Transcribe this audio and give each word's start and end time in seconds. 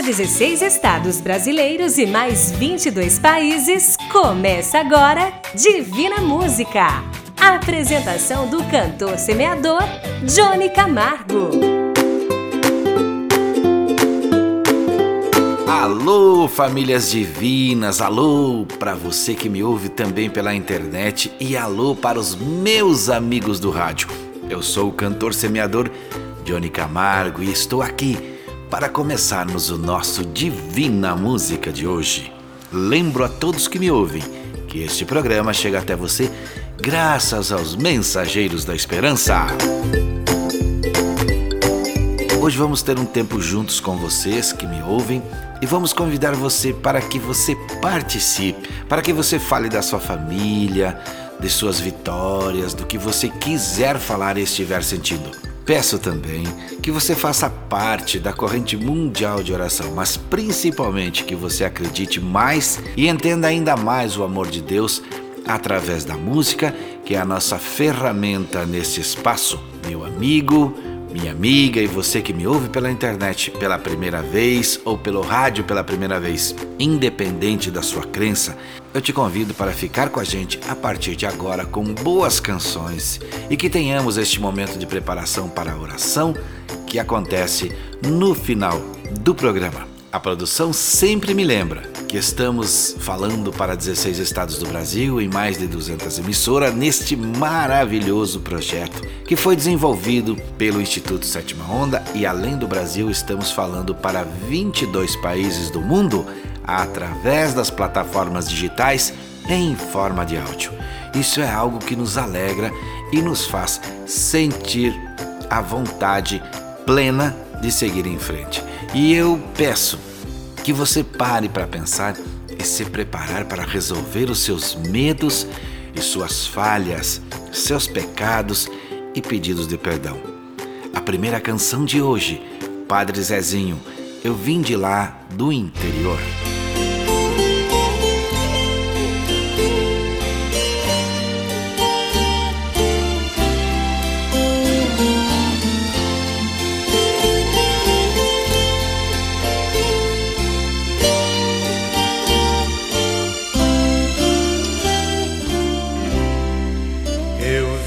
para 0.00 0.06
16 0.06 0.62
estados 0.62 1.20
brasileiros 1.20 1.98
e 1.98 2.06
mais 2.06 2.50
22 2.52 3.18
países, 3.18 3.98
começa 4.10 4.78
agora 4.78 5.30
Divina 5.54 6.22
Música. 6.22 7.04
A 7.38 7.56
apresentação 7.56 8.48
do 8.48 8.64
cantor 8.64 9.18
semeador 9.18 9.82
Johnny 10.24 10.70
Camargo. 10.70 11.50
Alô, 15.68 16.48
famílias 16.48 17.10
divinas, 17.10 18.00
alô 18.00 18.64
para 18.78 18.94
você 18.94 19.34
que 19.34 19.50
me 19.50 19.62
ouve 19.62 19.90
também 19.90 20.30
pela 20.30 20.54
internet 20.54 21.30
e 21.38 21.58
alô 21.58 21.94
para 21.94 22.18
os 22.18 22.34
meus 22.34 23.10
amigos 23.10 23.60
do 23.60 23.70
rádio. 23.70 24.08
Eu 24.48 24.62
sou 24.62 24.88
o 24.88 24.92
cantor 24.92 25.34
semeador 25.34 25.90
Johnny 26.42 26.70
Camargo 26.70 27.42
e 27.42 27.52
estou 27.52 27.82
aqui 27.82 28.39
para 28.70 28.88
começarmos 28.88 29.68
o 29.68 29.76
nosso 29.76 30.24
Divina 30.24 31.16
Música 31.16 31.72
de 31.72 31.88
hoje. 31.88 32.32
Lembro 32.72 33.24
a 33.24 33.28
todos 33.28 33.66
que 33.66 33.80
me 33.80 33.90
ouvem 33.90 34.22
que 34.68 34.78
este 34.84 35.04
programa 35.04 35.52
chega 35.52 35.80
até 35.80 35.96
você 35.96 36.30
graças 36.80 37.50
aos 37.50 37.74
Mensageiros 37.74 38.64
da 38.64 38.72
Esperança. 38.72 39.44
Hoje 42.40 42.56
vamos 42.56 42.80
ter 42.80 42.96
um 42.96 43.04
tempo 43.04 43.40
juntos 43.40 43.80
com 43.80 43.96
vocês 43.96 44.52
que 44.52 44.66
me 44.66 44.80
ouvem 44.84 45.20
e 45.60 45.66
vamos 45.66 45.92
convidar 45.92 46.36
você 46.36 46.72
para 46.72 47.02
que 47.02 47.18
você 47.18 47.56
participe, 47.82 48.68
para 48.88 49.02
que 49.02 49.12
você 49.12 49.40
fale 49.40 49.68
da 49.68 49.82
sua 49.82 49.98
família, 49.98 50.96
de 51.40 51.50
suas 51.50 51.80
vitórias, 51.80 52.72
do 52.72 52.86
que 52.86 52.96
você 52.96 53.28
quiser 53.28 53.98
falar 53.98 54.38
e 54.38 54.42
estiver 54.42 54.84
sentindo. 54.84 55.49
Peço 55.70 56.00
também 56.00 56.42
que 56.82 56.90
você 56.90 57.14
faça 57.14 57.48
parte 57.48 58.18
da 58.18 58.32
corrente 58.32 58.76
mundial 58.76 59.40
de 59.40 59.52
oração, 59.52 59.92
mas 59.94 60.16
principalmente 60.16 61.22
que 61.22 61.36
você 61.36 61.64
acredite 61.64 62.20
mais 62.20 62.82
e 62.96 63.06
entenda 63.06 63.46
ainda 63.46 63.76
mais 63.76 64.16
o 64.16 64.24
amor 64.24 64.48
de 64.48 64.60
Deus 64.60 65.00
através 65.46 66.04
da 66.04 66.16
música, 66.16 66.74
que 67.04 67.14
é 67.14 67.20
a 67.20 67.24
nossa 67.24 67.56
ferramenta 67.56 68.66
nesse 68.66 69.00
espaço. 69.00 69.62
Meu 69.86 70.04
amigo, 70.04 70.74
minha 71.10 71.32
amiga 71.32 71.80
e 71.80 71.86
você 71.86 72.22
que 72.22 72.32
me 72.32 72.46
ouve 72.46 72.68
pela 72.68 72.90
internet 72.90 73.50
pela 73.50 73.78
primeira 73.78 74.22
vez 74.22 74.80
ou 74.84 74.96
pelo 74.96 75.20
rádio 75.20 75.64
pela 75.64 75.84
primeira 75.84 76.20
vez, 76.20 76.54
independente 76.78 77.70
da 77.70 77.82
sua 77.82 78.04
crença, 78.04 78.56
eu 78.94 79.00
te 79.00 79.12
convido 79.12 79.52
para 79.54 79.72
ficar 79.72 80.08
com 80.08 80.20
a 80.20 80.24
gente 80.24 80.58
a 80.68 80.74
partir 80.74 81.16
de 81.16 81.26
agora 81.26 81.64
com 81.64 81.84
boas 81.94 82.40
canções 82.40 83.20
e 83.48 83.56
que 83.56 83.68
tenhamos 83.68 84.16
este 84.16 84.40
momento 84.40 84.78
de 84.78 84.86
preparação 84.86 85.48
para 85.48 85.72
a 85.72 85.78
oração 85.78 86.34
que 86.86 86.98
acontece 86.98 87.76
no 88.02 88.34
final 88.34 88.80
do 89.20 89.34
programa. 89.34 89.88
A 90.12 90.18
produção 90.18 90.72
sempre 90.72 91.34
me 91.34 91.44
lembra 91.44 91.89
que 92.10 92.16
estamos 92.16 92.96
falando 92.98 93.52
para 93.52 93.76
16 93.76 94.18
estados 94.18 94.58
do 94.58 94.66
Brasil 94.66 95.22
e 95.22 95.28
mais 95.28 95.56
de 95.56 95.68
200 95.68 96.18
emissoras 96.18 96.74
neste 96.74 97.14
maravilhoso 97.14 98.40
projeto 98.40 99.00
que 99.24 99.36
foi 99.36 99.54
desenvolvido 99.54 100.34
pelo 100.58 100.82
Instituto 100.82 101.24
Sétima 101.24 101.72
Onda 101.72 102.02
e 102.12 102.26
além 102.26 102.56
do 102.56 102.66
Brasil 102.66 103.08
estamos 103.08 103.52
falando 103.52 103.94
para 103.94 104.24
22 104.24 105.14
países 105.22 105.70
do 105.70 105.80
mundo 105.80 106.26
através 106.64 107.54
das 107.54 107.70
plataformas 107.70 108.50
digitais 108.50 109.14
em 109.48 109.76
forma 109.76 110.26
de 110.26 110.36
áudio. 110.36 110.72
Isso 111.14 111.40
é 111.40 111.48
algo 111.48 111.78
que 111.78 111.94
nos 111.94 112.18
alegra 112.18 112.72
e 113.12 113.22
nos 113.22 113.46
faz 113.46 113.80
sentir 114.04 115.00
a 115.48 115.60
vontade 115.60 116.42
plena 116.84 117.36
de 117.60 117.70
seguir 117.70 118.04
em 118.04 118.18
frente. 118.18 118.64
E 118.92 119.14
eu 119.14 119.40
peço 119.56 120.09
que 120.70 120.74
você 120.74 121.02
pare 121.02 121.48
para 121.48 121.66
pensar 121.66 122.14
e 122.56 122.62
se 122.62 122.84
preparar 122.84 123.44
para 123.46 123.64
resolver 123.64 124.30
os 124.30 124.38
seus 124.38 124.76
medos 124.76 125.44
e 125.92 126.00
suas 126.00 126.46
falhas, 126.46 127.20
seus 127.50 127.88
pecados 127.88 128.68
e 129.12 129.20
pedidos 129.20 129.66
de 129.66 129.76
perdão. 129.76 130.20
A 130.94 131.00
primeira 131.00 131.40
canção 131.40 131.84
de 131.84 132.00
hoje, 132.00 132.40
Padre 132.86 133.20
Zezinho, 133.20 133.80
eu 134.22 134.32
vim 134.32 134.60
de 134.60 134.76
lá 134.76 135.18
do 135.34 135.52
interior. 135.52 136.20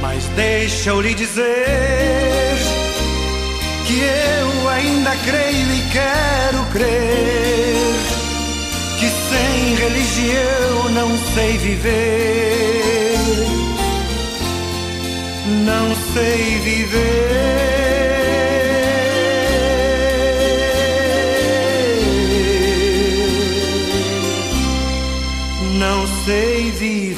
Mas 0.00 0.24
deixa 0.36 0.90
eu 0.90 1.00
lhe 1.00 1.14
dizer 1.14 2.56
que 3.86 4.00
eu 4.00 4.68
ainda 4.68 5.16
creio 5.24 5.74
e 5.74 5.82
quero 5.90 6.64
crer 6.72 7.58
que 8.98 9.08
sem 9.08 9.74
religião 9.76 10.88
não 10.90 11.18
sei 11.34 11.58
viver. 11.58 13.18
Não 15.64 15.94
sei 16.12 16.58
viver. 16.58 17.68
Não 25.78 26.06
sei 26.24 26.70
viver. 26.72 27.17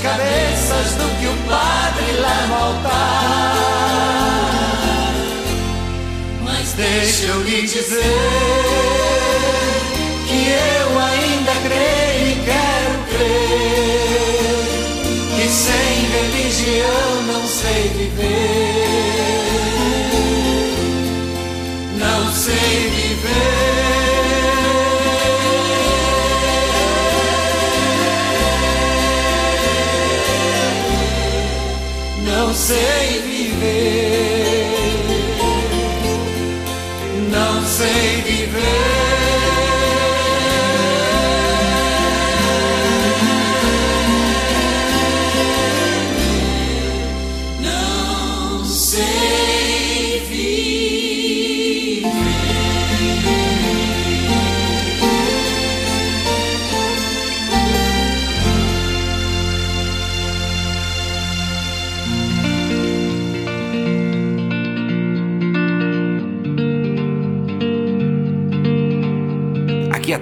cabeças 0.00 0.94
do 0.94 1.08
que 1.18 1.26
o 1.26 1.36
padre 1.48 2.12
lá 2.20 2.46
no 2.48 2.54
altar. 2.54 3.56
Mas 6.44 6.72
deixa 6.72 7.26
eu 7.26 7.42
lhe 7.42 7.62
dizer 7.62 8.02
que 10.26 10.48
eu 10.48 10.98
ainda 10.98 11.52
creio 11.62 12.28
e 12.28 12.34
quero 12.44 12.98
crer 13.10 13.76
que 15.36 15.48
sem 15.48 16.06
religião 16.16 17.22
não 17.26 17.46
sei 17.46 17.88
viver, 17.96 18.86
não 21.98 22.32
sei 22.32 22.90
viver. 22.90 23.75
Sei 32.66 33.20
viver, 33.20 34.15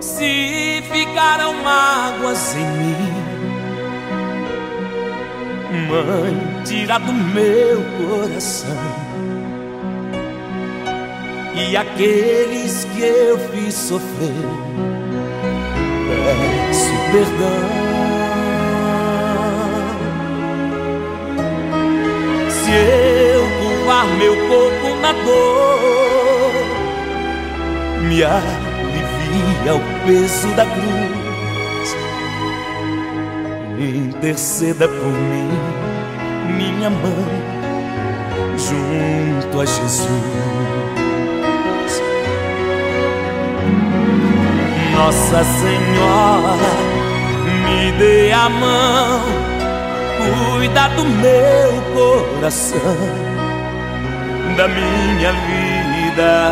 Se 0.01 0.81
ficaram 0.91 1.53
mágoas 1.63 2.55
em 2.55 2.65
mim, 2.65 3.31
Mãe, 5.87 6.63
tira 6.65 6.97
do 6.97 7.13
meu 7.13 7.81
coração. 7.97 8.75
E 11.55 11.77
aqueles 11.77 12.85
que 12.85 13.01
eu 13.03 13.37
fiz 13.37 13.75
sofrer, 13.75 14.31
peço 16.07 16.91
perdão. 17.11 17.91
Se 22.49 22.71
eu 22.71 23.43
curvar 23.59 24.07
meu 24.17 24.35
corpo 24.49 24.95
na 24.99 25.11
dor, 25.11 26.51
me 28.09 28.23
alivia 29.61 29.75
o 29.75 29.79
peso 30.05 30.47
da 30.55 30.65
cruz. 30.65 31.95
Interceda 33.77 34.87
por 34.87 35.07
mim, 35.07 35.49
minha 36.55 36.89
mãe, 36.89 37.43
junto 38.57 39.61
a 39.61 39.65
Jesus. 39.65 40.09
Nossa 44.95 45.43
Senhora, 45.43 46.57
me 47.65 47.91
dê 47.97 48.31
a 48.31 48.49
mão, 48.49 49.21
cuida 50.51 50.89
do 50.89 51.03
meu 51.05 51.81
coração, 51.95 52.97
da 54.55 54.67
minha 54.67 55.31
vida, 55.33 56.51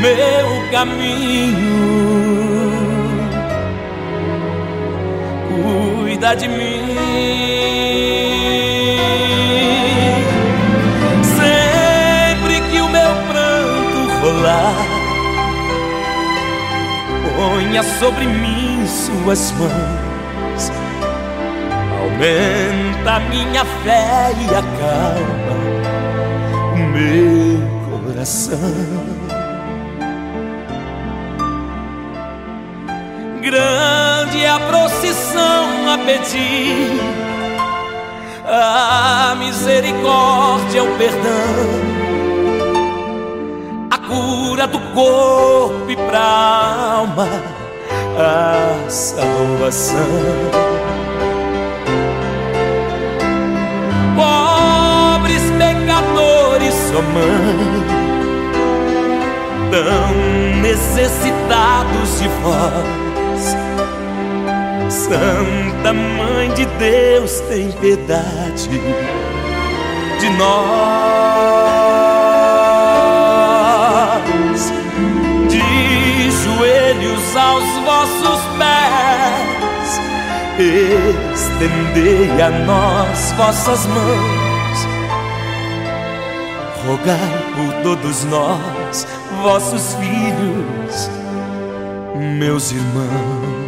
meu 0.00 0.70
caminho. 0.70 1.88
Cuida 5.48 6.34
de 6.36 6.48
mim. 6.48 6.82
Sempre 11.36 12.60
que 12.70 12.80
o 12.80 12.88
meu 12.88 13.12
pranto 13.28 14.00
rolar, 14.20 14.74
ponha 17.36 17.82
sobre 17.82 18.26
mim 18.26 18.86
suas 18.86 19.52
mãos. 19.52 20.72
Aumenta 22.00 23.20
minha 23.30 23.64
fé 23.64 24.32
e 24.40 24.44
acalma 24.54 25.56
o 26.74 26.78
meu 26.92 28.06
coração. 28.06 29.17
Grande 33.50 34.44
a 34.44 34.60
procissão 34.60 35.90
a 35.90 35.98
pedir. 36.04 37.00
A 38.46 39.34
misericórdia, 39.38 40.84
o 40.84 40.96
perdão, 40.96 41.68
a 43.90 43.98
cura 43.98 44.66
do 44.66 44.78
corpo 44.94 45.90
e 45.90 45.96
pra 45.96 46.20
alma, 46.98 47.28
a 48.18 48.90
salvação. 48.90 49.98
Pobres 54.16 55.42
pecadores, 55.58 56.74
sua 56.74 57.02
mãe, 57.02 57.84
tão 59.70 60.62
necessitados 60.62 62.18
de 62.18 62.28
vós 62.42 63.07
Santa 64.90 65.92
Mãe 65.92 66.50
de 66.54 66.64
Deus, 66.78 67.40
tem 67.48 67.70
piedade 67.72 68.68
de 70.18 70.30
nós. 70.30 70.68
De 75.48 76.30
joelhos 76.30 77.36
aos 77.36 77.64
vossos 77.84 78.40
pés, 78.58 80.00
estendei 81.34 82.42
a 82.42 82.50
nós 82.66 83.32
vossas 83.36 83.86
mãos. 83.86 84.88
Rogai 86.86 87.44
por 87.54 87.72
todos 87.82 88.24
nós, 88.24 89.06
vossos 89.42 89.94
filhos, 89.94 91.10
meus 92.38 92.72
irmãos. 92.72 93.67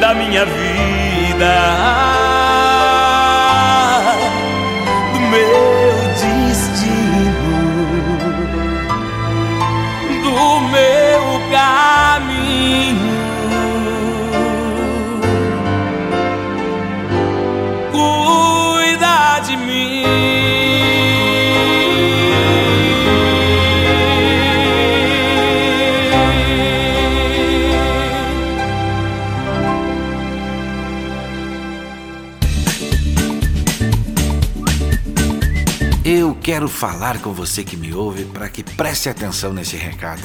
da 0.00 0.14
minha 0.14 0.44
vida, 0.44 1.54
do 5.12 5.20
meu 5.20 5.65
Eu 36.08 36.38
quero 36.40 36.68
falar 36.68 37.20
com 37.20 37.32
você 37.32 37.64
que 37.64 37.76
me 37.76 37.92
ouve 37.92 38.26
para 38.26 38.48
que 38.48 38.62
preste 38.62 39.08
atenção 39.08 39.52
nesse 39.52 39.74
recado. 39.74 40.22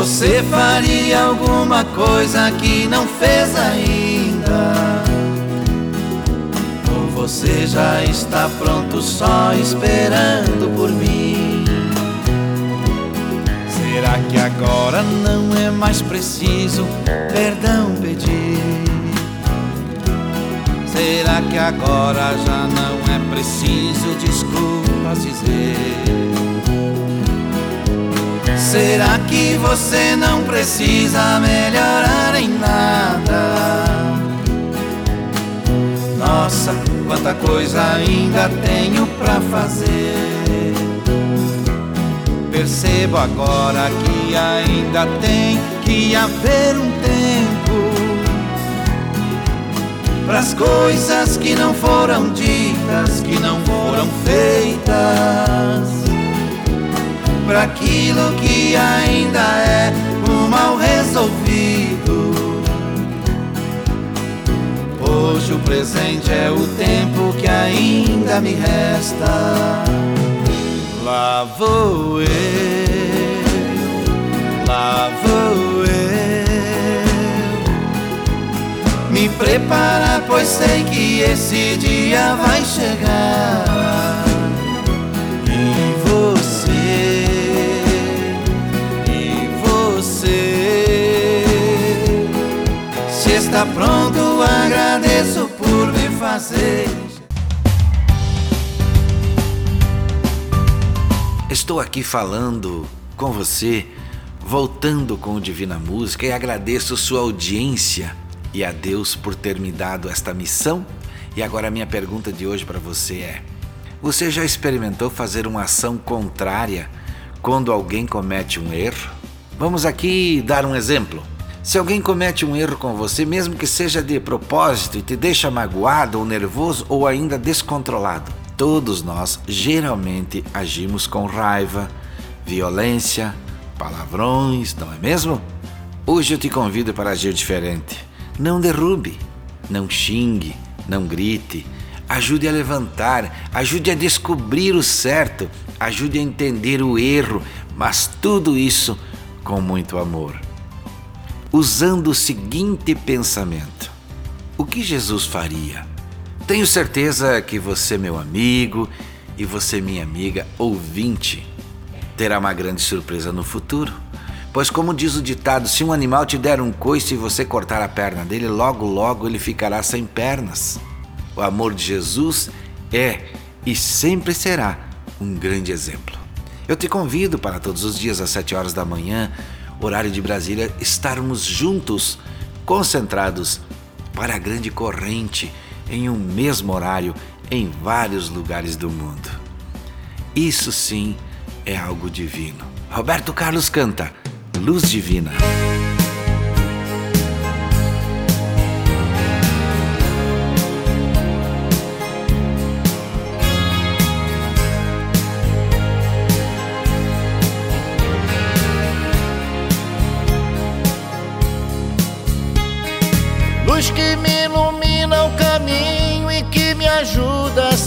Você 0.06 0.44
faria 0.44 1.20
alguma 1.20 1.84
coisa 1.84 2.52
que 2.52 2.86
não 2.86 3.08
fez 3.08 3.56
ainda? 3.56 5.04
Ou 6.94 7.08
você 7.10 7.66
já 7.66 8.04
está 8.04 8.48
pronto 8.60 9.02
só 9.02 9.52
esperando 9.54 10.72
por 10.76 10.92
mim? 10.92 11.66
Será 13.68 14.20
que 14.30 14.38
agora 14.38 15.02
não 15.02 15.58
é 15.58 15.72
mais 15.72 16.04
preciso 16.04 16.86
perdão 17.34 17.96
pedir? 18.00 18.60
Será 20.86 21.42
que 21.50 21.58
agora 21.58 22.38
já 22.46 22.68
não 22.68 23.12
é 23.12 23.34
preciso 23.34 24.14
desculpas 24.20 25.24
dizer? 25.24 26.06
Será 28.58 29.20
que 29.28 29.58
você 29.58 30.16
não 30.16 30.44
precisa 30.44 31.40
melhorar 31.40 32.36
em 32.40 32.48
nada? 32.48 33.86
Nossa, 36.18 36.74
quanta 37.06 37.34
coisa 37.34 37.82
ainda 37.96 38.50
tenho 38.66 39.06
pra 39.18 39.42
fazer. 39.52 40.74
Percebo 42.52 43.18
agora 43.18 43.90
que 44.04 44.36
ainda 44.36 45.06
tem 45.20 45.60
que 45.84 46.16
haver 46.16 46.78
um 46.78 46.92
tempo 47.02 47.76
para 50.26 50.40
as 50.40 50.54
coisas 50.54 51.38
que 51.38 51.54
não 51.56 51.74
foram 51.74 52.30
ditas, 52.32 53.22
que 53.22 53.38
não 53.40 53.60
foram 53.62 54.08
feitas 54.24 56.05
para 57.46 57.64
aquilo 57.64 58.34
que 58.42 58.76
ainda 58.76 59.40
é 59.40 59.94
o 60.28 60.50
mal 60.50 60.78
resolvido. 60.78 62.34
Hoje 65.00 65.54
o 65.54 65.60
presente 65.60 66.32
é 66.32 66.50
o 66.50 66.68
tempo 66.76 67.34
que 67.40 67.48
ainda 67.48 68.42
me 68.42 68.54
resta. 68.54 69.84
Lá 71.04 71.44
vou 71.58 72.22
eu, 72.22 72.28
lá 74.68 75.12
vou 75.24 75.86
eu. 75.86 75.96
Me 79.12 79.30
preparar, 79.30 80.24
pois 80.28 80.48
sei 80.48 80.84
que 80.86 81.20
esse 81.22 81.78
dia 81.78 82.36
vai 82.36 82.66
chegar. 82.66 83.75
Pronto, 93.76 94.42
agradeço 94.42 95.50
por 95.50 95.92
me 95.92 96.10
fazer. 96.18 96.88
Estou 101.50 101.82
aqui 101.82 102.02
falando 102.02 102.88
com 103.18 103.32
você, 103.34 103.86
voltando 104.40 105.18
com 105.18 105.36
o 105.36 105.42
Divina 105.42 105.78
Música 105.78 106.26
e 106.26 106.32
agradeço 106.32 106.96
sua 106.96 107.20
audiência 107.20 108.16
e 108.54 108.64
a 108.64 108.72
Deus 108.72 109.14
por 109.14 109.36
ter 109.36 109.60
me 109.60 109.70
dado 109.70 110.10
esta 110.10 110.34
missão 110.34 110.86
E 111.36 111.44
agora 111.44 111.68
a 111.68 111.72
minha 111.72 111.86
pergunta 111.86 112.32
de 112.32 112.48
hoje 112.48 112.64
para 112.64 112.80
você 112.80 113.16
é: 113.16 113.42
você 114.02 114.32
já 114.32 114.46
experimentou 114.46 115.10
fazer 115.10 115.46
uma 115.46 115.64
ação 115.64 115.98
contrária 115.98 116.90
quando 117.42 117.74
alguém 117.74 118.08
comete 118.08 118.58
um 118.58 118.74
erro? 118.74 119.12
Vamos 119.60 119.86
aqui 119.86 120.42
dar 120.42 120.66
um 120.66 120.76
exemplo. 120.76 121.35
Se 121.66 121.80
alguém 121.80 122.00
comete 122.00 122.46
um 122.46 122.56
erro 122.56 122.78
com 122.78 122.94
você, 122.94 123.26
mesmo 123.26 123.56
que 123.56 123.66
seja 123.66 124.00
de 124.00 124.20
propósito 124.20 125.00
e 125.00 125.02
te 125.02 125.16
deixa 125.16 125.50
magoado 125.50 126.20
ou 126.20 126.24
nervoso 126.24 126.86
ou 126.88 127.08
ainda 127.08 127.40
descontrolado, 127.40 128.32
todos 128.56 129.02
nós 129.02 129.40
geralmente 129.48 130.44
agimos 130.54 131.08
com 131.08 131.26
raiva, 131.26 131.90
violência, 132.46 133.34
palavrões, 133.80 134.76
não 134.76 134.94
é 134.94 134.98
mesmo? 135.00 135.42
Hoje 136.06 136.36
eu 136.36 136.38
te 136.38 136.50
convido 136.50 136.94
para 136.94 137.10
agir 137.10 137.34
diferente. 137.34 137.98
Não 138.38 138.62
derrube, 138.62 139.18
não 139.68 139.90
xingue, 139.90 140.56
não 140.88 141.08
grite. 141.08 141.66
Ajude 142.08 142.48
a 142.48 142.52
levantar, 142.52 143.50
ajude 143.52 143.90
a 143.90 143.96
descobrir 143.96 144.76
o 144.76 144.84
certo, 144.84 145.50
ajude 145.80 146.20
a 146.20 146.22
entender 146.22 146.84
o 146.84 147.00
erro, 147.00 147.42
mas 147.76 148.08
tudo 148.22 148.56
isso 148.56 148.96
com 149.44 149.60
muito 149.60 149.98
amor. 149.98 150.45
Usando 151.56 152.10
o 152.10 152.14
seguinte 152.14 152.94
pensamento: 152.94 153.90
O 154.58 154.66
que 154.66 154.84
Jesus 154.84 155.24
faria? 155.24 155.88
Tenho 156.46 156.68
certeza 156.68 157.42
que 157.42 157.58
você, 157.58 157.98
meu 157.98 158.20
amigo, 158.20 158.90
e 159.38 159.46
você, 159.46 159.80
minha 159.80 160.04
amiga 160.04 160.46
ouvinte, 160.58 161.48
terá 162.18 162.40
uma 162.40 162.52
grande 162.52 162.82
surpresa 162.82 163.32
no 163.32 163.42
futuro. 163.42 163.94
Pois, 164.52 164.70
como 164.70 164.94
diz 164.94 165.16
o 165.16 165.22
ditado, 165.22 165.70
se 165.70 165.82
um 165.82 165.94
animal 165.94 166.26
te 166.26 166.38
der 166.38 166.60
um 166.60 166.74
coice 166.74 167.14
e 167.14 167.18
você 167.18 167.46
cortar 167.46 167.82
a 167.82 167.88
perna 167.88 168.26
dele, 168.26 168.50
logo, 168.50 168.86
logo 168.86 169.26
ele 169.26 169.40
ficará 169.40 169.82
sem 169.82 170.06
pernas. 170.06 170.78
O 171.38 171.42
amor 171.42 171.74
de 171.74 171.86
Jesus 171.86 172.50
é 172.92 173.30
e 173.66 173.74
sempre 173.78 174.34
será 174.34 174.78
um 175.22 175.34
grande 175.34 175.72
exemplo. 175.72 176.20
Eu 176.68 176.76
te 176.76 176.90
convido 176.90 177.40
para 177.40 177.62
todos 177.62 177.86
os 177.86 177.98
dias 177.98 178.20
às 178.20 178.32
7 178.32 178.56
horas 178.56 178.74
da 178.74 178.84
manhã, 178.84 179.32
horário 179.80 180.12
de 180.12 180.22
Brasília, 180.22 180.74
estarmos 180.80 181.44
juntos, 181.44 182.18
concentrados 182.66 183.62
para 184.14 184.36
a 184.36 184.40
grande 184.40 184.70
corrente 184.70 185.52
em 185.90 186.10
um 186.10 186.18
mesmo 186.18 186.74
horário 186.74 187.14
em 187.52 187.70
vários 187.70 188.30
lugares 188.30 188.76
do 188.76 188.90
mundo. 188.90 189.30
Isso 190.36 190.72
sim 190.72 191.16
é 191.66 191.78
algo 191.78 192.10
divino. 192.10 192.66
Roberto 192.90 193.34
Carlos 193.34 193.70
canta 193.70 194.12
Luz 194.58 194.90
Divina. 194.90 195.32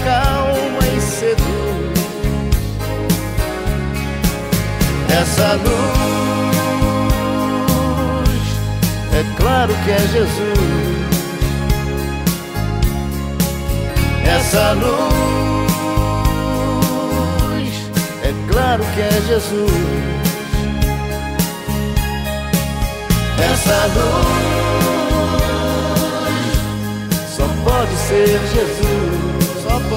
Acalma 0.00 0.86
e 0.96 1.00
seduz. 1.00 1.98
Essa 5.10 5.54
luz 5.54 6.08
claro 9.38 9.72
que 9.84 9.90
é 9.90 9.98
Jesus. 9.98 10.58
Essa 14.26 14.72
luz, 14.72 14.88
é 18.22 18.32
claro 18.52 18.84
que 18.94 19.00
é 19.00 19.10
Jesus. 19.26 19.70
Essa 23.50 23.86
luz 23.94 24.48
só 27.36 27.46
pode 27.64 27.96
ser 28.08 28.38
Jesus, 28.54 29.07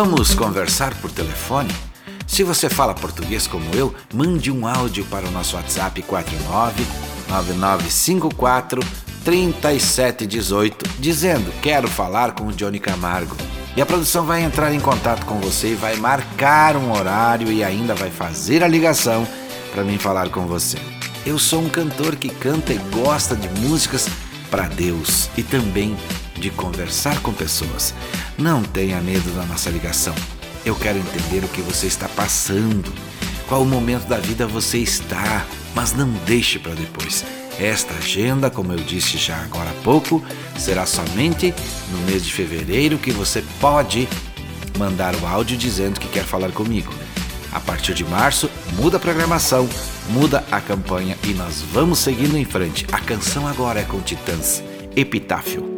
Vamos 0.00 0.32
conversar 0.32 0.94
por 1.00 1.10
telefone? 1.10 1.74
Se 2.24 2.44
você 2.44 2.70
fala 2.70 2.94
português 2.94 3.48
como 3.48 3.68
eu, 3.74 3.92
mande 4.14 4.48
um 4.48 4.64
áudio 4.64 5.04
para 5.06 5.26
o 5.26 5.30
nosso 5.32 5.56
WhatsApp 5.56 6.00
49 6.02 6.86
9954 7.28 8.80
3718 9.24 10.88
dizendo 11.00 11.52
quero 11.60 11.88
falar 11.88 12.30
com 12.30 12.44
o 12.44 12.52
Johnny 12.52 12.78
Camargo. 12.78 13.34
E 13.76 13.82
a 13.82 13.86
produção 13.86 14.24
vai 14.24 14.44
entrar 14.44 14.72
em 14.72 14.78
contato 14.78 15.26
com 15.26 15.40
você 15.40 15.72
e 15.72 15.74
vai 15.74 15.96
marcar 15.96 16.76
um 16.76 16.92
horário 16.92 17.50
e 17.50 17.64
ainda 17.64 17.92
vai 17.96 18.08
fazer 18.08 18.62
a 18.62 18.68
ligação 18.68 19.26
para 19.72 19.82
mim 19.82 19.98
falar 19.98 20.28
com 20.28 20.46
você. 20.46 20.78
Eu 21.26 21.40
sou 21.40 21.60
um 21.60 21.68
cantor 21.68 22.14
que 22.14 22.28
canta 22.28 22.72
e 22.72 22.78
gosta 23.02 23.34
de 23.34 23.48
músicas 23.62 24.08
para 24.48 24.68
Deus 24.68 25.28
e 25.36 25.42
também 25.42 25.96
de 26.38 26.50
conversar 26.50 27.20
com 27.20 27.32
pessoas. 27.32 27.94
Não 28.38 28.62
tenha 28.62 29.00
medo 29.00 29.30
da 29.34 29.44
nossa 29.44 29.70
ligação. 29.70 30.14
Eu 30.64 30.74
quero 30.74 30.98
entender 30.98 31.44
o 31.44 31.48
que 31.48 31.60
você 31.62 31.86
está 31.86 32.08
passando, 32.08 32.92
qual 33.48 33.64
momento 33.64 34.06
da 34.06 34.18
vida 34.18 34.46
você 34.46 34.78
está, 34.78 35.44
mas 35.74 35.92
não 35.92 36.08
deixe 36.26 36.58
para 36.58 36.74
depois. 36.74 37.24
Esta 37.58 37.94
agenda, 37.94 38.50
como 38.50 38.72
eu 38.72 38.78
disse 38.78 39.18
já 39.18 39.36
agora 39.42 39.70
há 39.70 39.82
pouco, 39.82 40.22
será 40.56 40.86
somente 40.86 41.52
no 41.90 41.98
mês 42.06 42.24
de 42.24 42.32
fevereiro 42.32 42.98
que 42.98 43.10
você 43.10 43.42
pode 43.60 44.08
mandar 44.78 45.14
o 45.16 45.26
áudio 45.26 45.56
dizendo 45.56 45.98
que 45.98 46.08
quer 46.08 46.24
falar 46.24 46.52
comigo. 46.52 46.92
A 47.52 47.58
partir 47.58 47.94
de 47.94 48.04
março, 48.04 48.48
muda 48.76 48.98
a 48.98 49.00
programação, 49.00 49.68
muda 50.10 50.44
a 50.50 50.60
campanha 50.60 51.16
e 51.24 51.34
nós 51.34 51.62
vamos 51.72 51.98
seguindo 51.98 52.36
em 52.36 52.44
frente. 52.44 52.86
A 52.92 53.00
canção 53.00 53.46
agora 53.48 53.80
é 53.80 53.84
com 53.84 54.00
Titãs, 54.00 54.62
Epitáfio. 54.94 55.77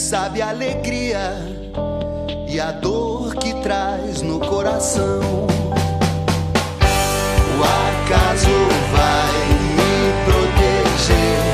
sabe 0.00 0.40
a 0.40 0.48
alegria 0.48 1.34
e 2.48 2.58
a 2.58 2.72
dor 2.72 3.34
que 3.36 3.52
traz 3.62 4.22
no 4.22 4.40
coração. 4.40 5.20
O 7.52 7.62
acaso 7.62 8.48
vai 8.92 9.34
me 9.76 10.24
proteger 10.24 11.49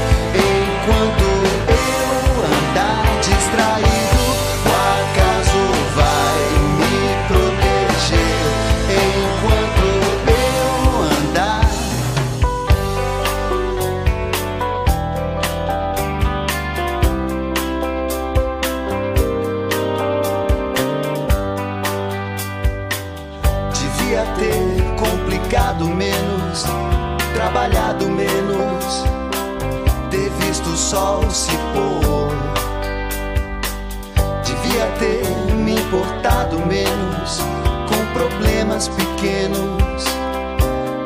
pequenos, 38.84 40.04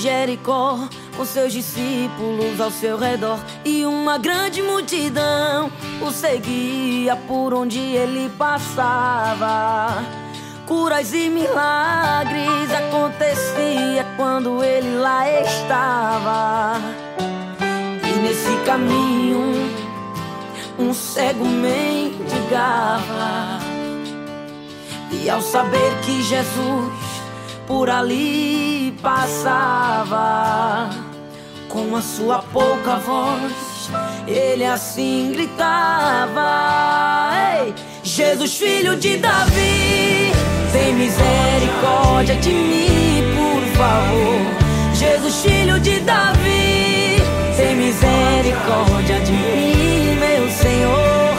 Jericó 0.00 0.88
com 1.14 1.26
seus 1.26 1.52
discípulos 1.52 2.58
ao 2.58 2.70
seu 2.70 2.96
redor 2.96 3.38
e 3.66 3.84
uma 3.84 4.16
grande 4.16 4.62
multidão 4.62 5.70
o 6.00 6.10
seguia 6.10 7.14
por 7.16 7.52
onde 7.52 7.78
ele 7.78 8.30
passava. 8.38 10.02
Curas 10.66 11.12
e 11.12 11.28
milagres 11.28 12.72
acontecia 12.72 14.06
quando 14.16 14.64
ele 14.64 14.96
lá 14.96 15.28
estava. 15.42 16.80
E 18.02 18.18
nesse 18.20 18.56
caminho 18.64 19.70
um 20.78 20.94
cego 20.94 21.44
mendigava. 21.44 22.70
E 25.12 25.28
ao 25.28 25.42
saber 25.42 26.00
que 26.06 26.22
Jesus 26.22 27.10
por 27.66 27.90
ali 27.90 28.79
passava 28.90 30.90
com 31.68 31.94
a 31.96 32.02
sua 32.02 32.38
pouca 32.52 32.96
voz. 32.96 33.52
ele 34.26 34.64
assim 34.64 35.30
gritava: 35.32 37.30
Ei, 37.64 37.72
Jesus, 38.02 38.56
filho 38.56 38.96
de 38.96 39.18
Davi, 39.18 40.32
tem 40.72 40.94
misericórdia 40.94 42.34
de 42.36 42.50
mim, 42.50 43.22
por 43.36 43.62
favor. 43.76 44.40
Jesus, 44.94 45.42
filho 45.42 45.78
de 45.80 46.00
Davi, 46.00 47.16
tem 47.56 47.76
misericórdia 47.76 49.20
de 49.20 49.32
mim, 49.32 50.16
meu 50.18 50.50
Senhor. 50.50 51.30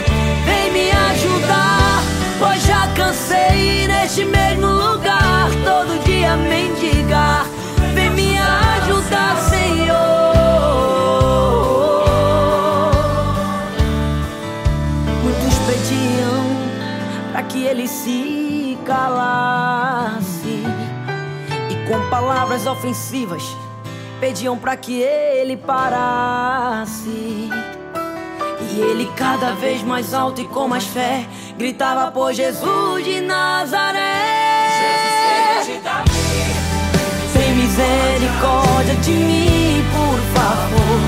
Vem 0.45 0.71
me 0.71 0.91
ajudar, 0.91 2.03
pois 2.39 2.63
já 2.63 2.87
cansei 2.95 3.87
neste 3.87 4.23
mesmo 4.25 4.80
dia 6.21 6.37
mendigar. 6.37 7.45
Vem 7.95 8.11
me 8.11 8.37
ajudar, 8.37 9.37
Senhor. 9.37 10.31
Muitos 15.23 15.57
pediam 15.65 16.45
para 17.31 17.43
que 17.43 17.63
ele 17.63 17.87
se 17.87 18.77
calasse 18.85 20.63
e 21.69 21.89
com 21.89 22.09
palavras 22.09 22.67
ofensivas 22.67 23.43
pediam 24.19 24.57
para 24.57 24.77
que 24.77 25.01
ele 25.01 25.57
parasse. 25.57 27.09
E 28.73 28.79
ele 28.79 29.11
cada 29.17 29.53
vez 29.53 29.81
mais 29.81 30.13
alto 30.13 30.39
e 30.39 30.47
com 30.47 30.67
mais 30.67 30.85
fé 30.85 31.25
gritava 31.57 32.11
por 32.11 32.31
Jesus 32.31 33.03
de 33.03 33.19
Nazaré. 33.21 34.40
Misericórdia 37.71 38.95
de 38.95 39.11
mim, 39.11 39.83
por 39.93 40.19
favor. 40.35 40.99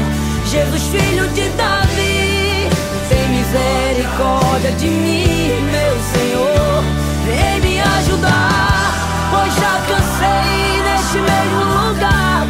Jesus, 0.45 0.83
filho 0.83 1.27
de 1.29 1.49
Davi, 1.49 2.69
tem 3.09 3.27
misericórdia 3.29 4.71
de 4.71 4.87
mim, 4.87 5.61
meu 5.71 5.97
Senhor. 6.13 6.83
Vem 7.25 7.59
me 7.61 7.81
ajudar, 7.81 8.93
pois 9.29 9.53
já 9.55 9.81
cansei 9.87 10.81
neste 10.83 11.17
mesmo 11.17 11.63
lugar, 11.89 12.47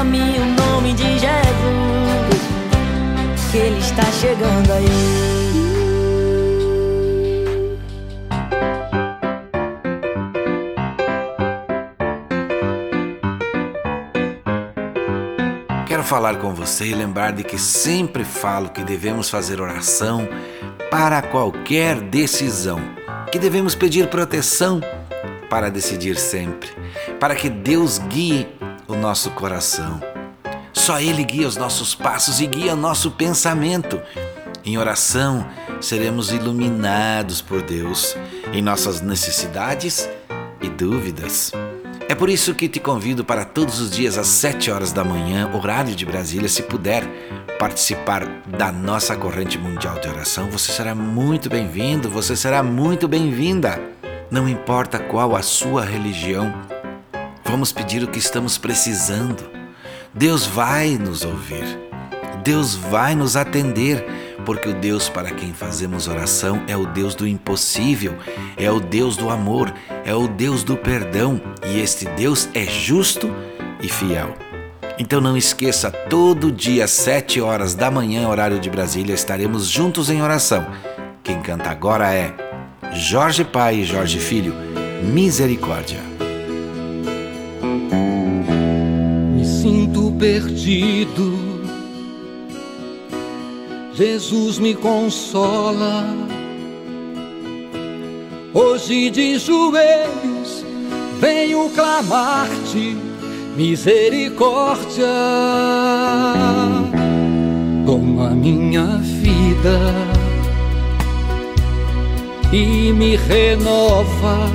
chame 0.00 0.18
o 0.18 0.46
nome 0.46 0.94
de 0.94 1.18
Jesus, 1.18 1.28
que 3.50 3.58
Ele 3.58 3.78
está 3.78 4.04
chegando 4.04 4.72
aí. 4.72 4.86
Quero 15.86 16.02
falar 16.02 16.36
com 16.36 16.54
você 16.54 16.86
e 16.86 16.94
lembrar 16.94 17.32
de 17.32 17.44
que 17.44 17.58
sempre 17.58 18.24
falo 18.24 18.70
que 18.70 18.82
devemos 18.82 19.28
fazer 19.28 19.60
oração 19.60 20.26
para 20.90 21.20
qualquer 21.20 22.00
decisão, 22.00 22.80
que 23.30 23.38
devemos 23.38 23.74
pedir 23.74 24.08
proteção 24.08 24.80
para 25.50 25.68
decidir 25.68 26.16
sempre, 26.16 26.70
para 27.18 27.34
que 27.34 27.50
Deus 27.50 27.98
guie 27.98 28.59
o 28.90 28.96
nosso 28.96 29.30
coração. 29.30 30.00
Só 30.72 31.00
Ele 31.00 31.24
guia 31.24 31.46
os 31.46 31.56
nossos 31.56 31.94
passos 31.94 32.40
e 32.40 32.46
guia 32.46 32.74
nosso 32.74 33.10
pensamento. 33.10 34.00
Em 34.64 34.76
oração, 34.76 35.46
seremos 35.80 36.32
iluminados 36.32 37.40
por 37.40 37.62
Deus 37.62 38.16
em 38.52 38.60
nossas 38.60 39.00
necessidades 39.00 40.08
e 40.60 40.68
dúvidas. 40.68 41.52
É 42.08 42.14
por 42.14 42.28
isso 42.28 42.54
que 42.54 42.68
te 42.68 42.80
convido 42.80 43.24
para 43.24 43.44
todos 43.44 43.80
os 43.80 43.90
dias 43.90 44.18
às 44.18 44.26
7 44.26 44.70
horas 44.70 44.92
da 44.92 45.04
manhã, 45.04 45.48
horário 45.54 45.94
de 45.94 46.04
Brasília, 46.04 46.48
se 46.48 46.62
puder 46.62 47.04
participar 47.58 48.26
da 48.46 48.72
nossa 48.72 49.14
corrente 49.14 49.56
mundial 49.58 49.98
de 50.00 50.08
oração, 50.08 50.50
você 50.50 50.72
será 50.72 50.94
muito 50.94 51.48
bem-vindo, 51.48 52.10
você 52.10 52.34
será 52.34 52.62
muito 52.62 53.06
bem-vinda. 53.06 53.80
Não 54.30 54.48
importa 54.48 54.98
qual 54.98 55.36
a 55.36 55.42
sua 55.42 55.84
religião, 55.84 56.52
vamos 57.44 57.72
pedir 57.72 58.02
o 58.02 58.08
que 58.08 58.18
estamos 58.18 58.58
precisando. 58.58 59.50
Deus 60.14 60.46
vai 60.46 60.96
nos 60.96 61.24
ouvir. 61.24 61.78
Deus 62.42 62.74
vai 62.74 63.14
nos 63.14 63.36
atender, 63.36 64.04
porque 64.44 64.68
o 64.68 64.74
Deus 64.74 65.08
para 65.08 65.30
quem 65.30 65.52
fazemos 65.52 66.08
oração 66.08 66.62
é 66.66 66.76
o 66.76 66.86
Deus 66.86 67.14
do 67.14 67.26
impossível, 67.26 68.16
é 68.56 68.70
o 68.70 68.80
Deus 68.80 69.16
do 69.16 69.30
amor, 69.30 69.72
é 70.04 70.14
o 70.14 70.26
Deus 70.26 70.64
do 70.64 70.76
perdão, 70.76 71.40
e 71.66 71.80
este 71.80 72.06
Deus 72.06 72.48
é 72.54 72.64
justo 72.64 73.30
e 73.82 73.88
fiel. 73.88 74.34
Então 74.98 75.20
não 75.20 75.36
esqueça, 75.36 75.90
todo 75.90 76.52
dia, 76.52 76.84
às 76.84 76.90
7 76.90 77.40
horas 77.40 77.74
da 77.74 77.90
manhã, 77.90 78.28
horário 78.28 78.58
de 78.58 78.68
Brasília, 78.68 79.14
estaremos 79.14 79.66
juntos 79.66 80.10
em 80.10 80.22
oração. 80.22 80.66
Quem 81.22 81.40
canta 81.40 81.70
agora 81.70 82.12
é 82.12 82.34
Jorge 82.92 83.44
Pai 83.44 83.76
e 83.76 83.84
Jorge 83.84 84.18
Filho, 84.18 84.54
Misericórdia. 85.02 86.00
Perdido. 90.20 91.32
Jesus 93.94 94.58
me 94.58 94.74
consola. 94.74 96.04
Hoje 98.52 99.10
de 99.10 99.38
joelhos 99.38 100.64
venho 101.18 101.70
clamar-te 101.70 102.96
misericórdia. 103.56 105.06
toma 107.86 108.30
minha 108.30 108.98
vida 109.22 109.78
e 112.52 112.92
me 112.92 113.16
renova. 113.16 114.50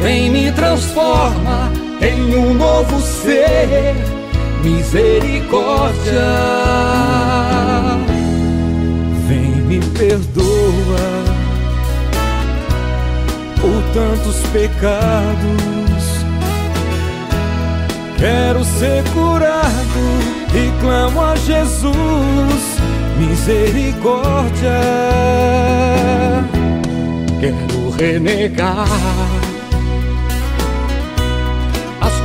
Vem 0.00 0.30
me 0.30 0.52
transforma 0.52 1.85
em 2.00 2.36
um 2.36 2.54
novo 2.54 3.00
ser, 3.00 3.94
misericórdia. 4.62 6.26
Vem 9.28 9.50
me 9.62 9.80
perdoa 9.80 11.24
por 13.60 13.82
tantos 13.92 14.36
pecados 14.52 15.76
Quero 18.18 18.64
ser 18.64 19.04
curado 19.12 19.70
e 20.54 20.80
clamo 20.80 21.20
a 21.22 21.36
Jesus 21.36 22.80
misericórdia. 23.18 24.80
Quero 27.38 27.90
renegar 27.90 29.35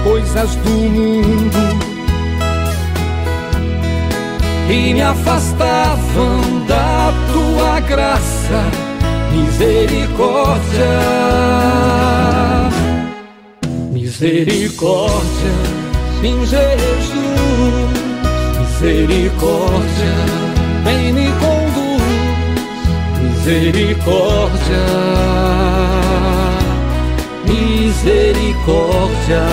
coisas 0.03 0.55
do 0.55 0.69
mundo. 0.69 1.57
Que 4.67 4.93
me 4.93 5.01
afastavam 5.01 6.65
da 6.67 7.13
tua 7.31 7.79
graça, 7.81 8.63
misericórdia. 9.31 10.89
Misericórdia 13.91 15.81
Sim, 16.21 16.45
Jesus, 16.45 17.15
misericórdia, 18.59 20.15
vem 20.83 21.13
me 21.13 21.27
conduz, 21.39 22.03
misericórdia, 23.23 24.85
misericórdia. 28.01 29.45